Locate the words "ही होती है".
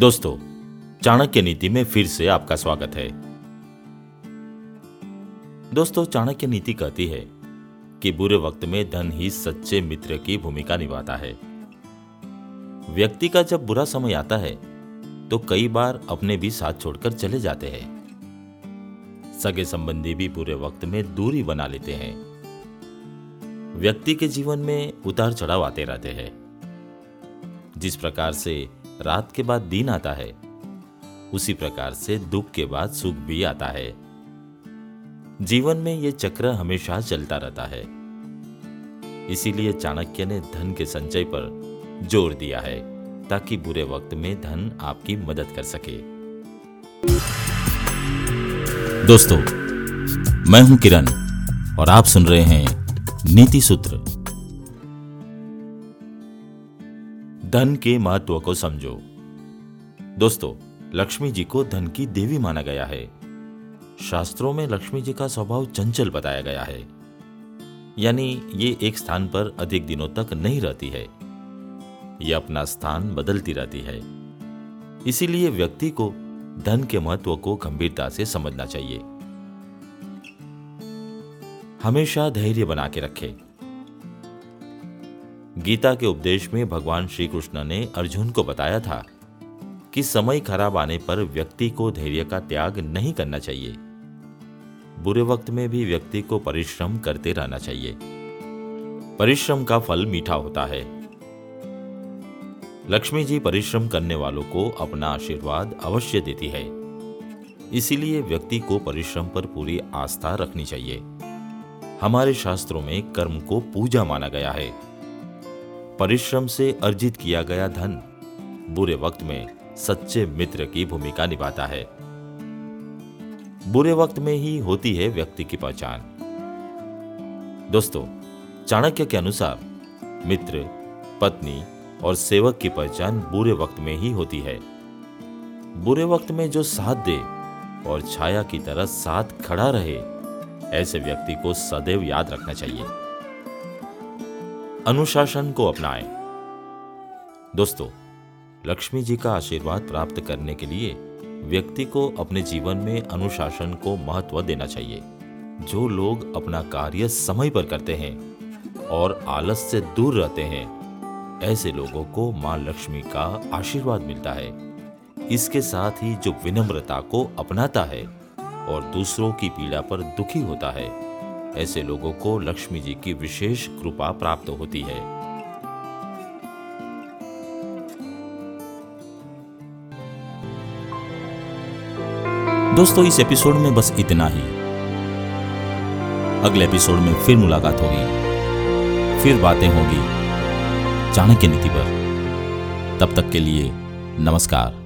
124.32-125.08, 133.96-134.58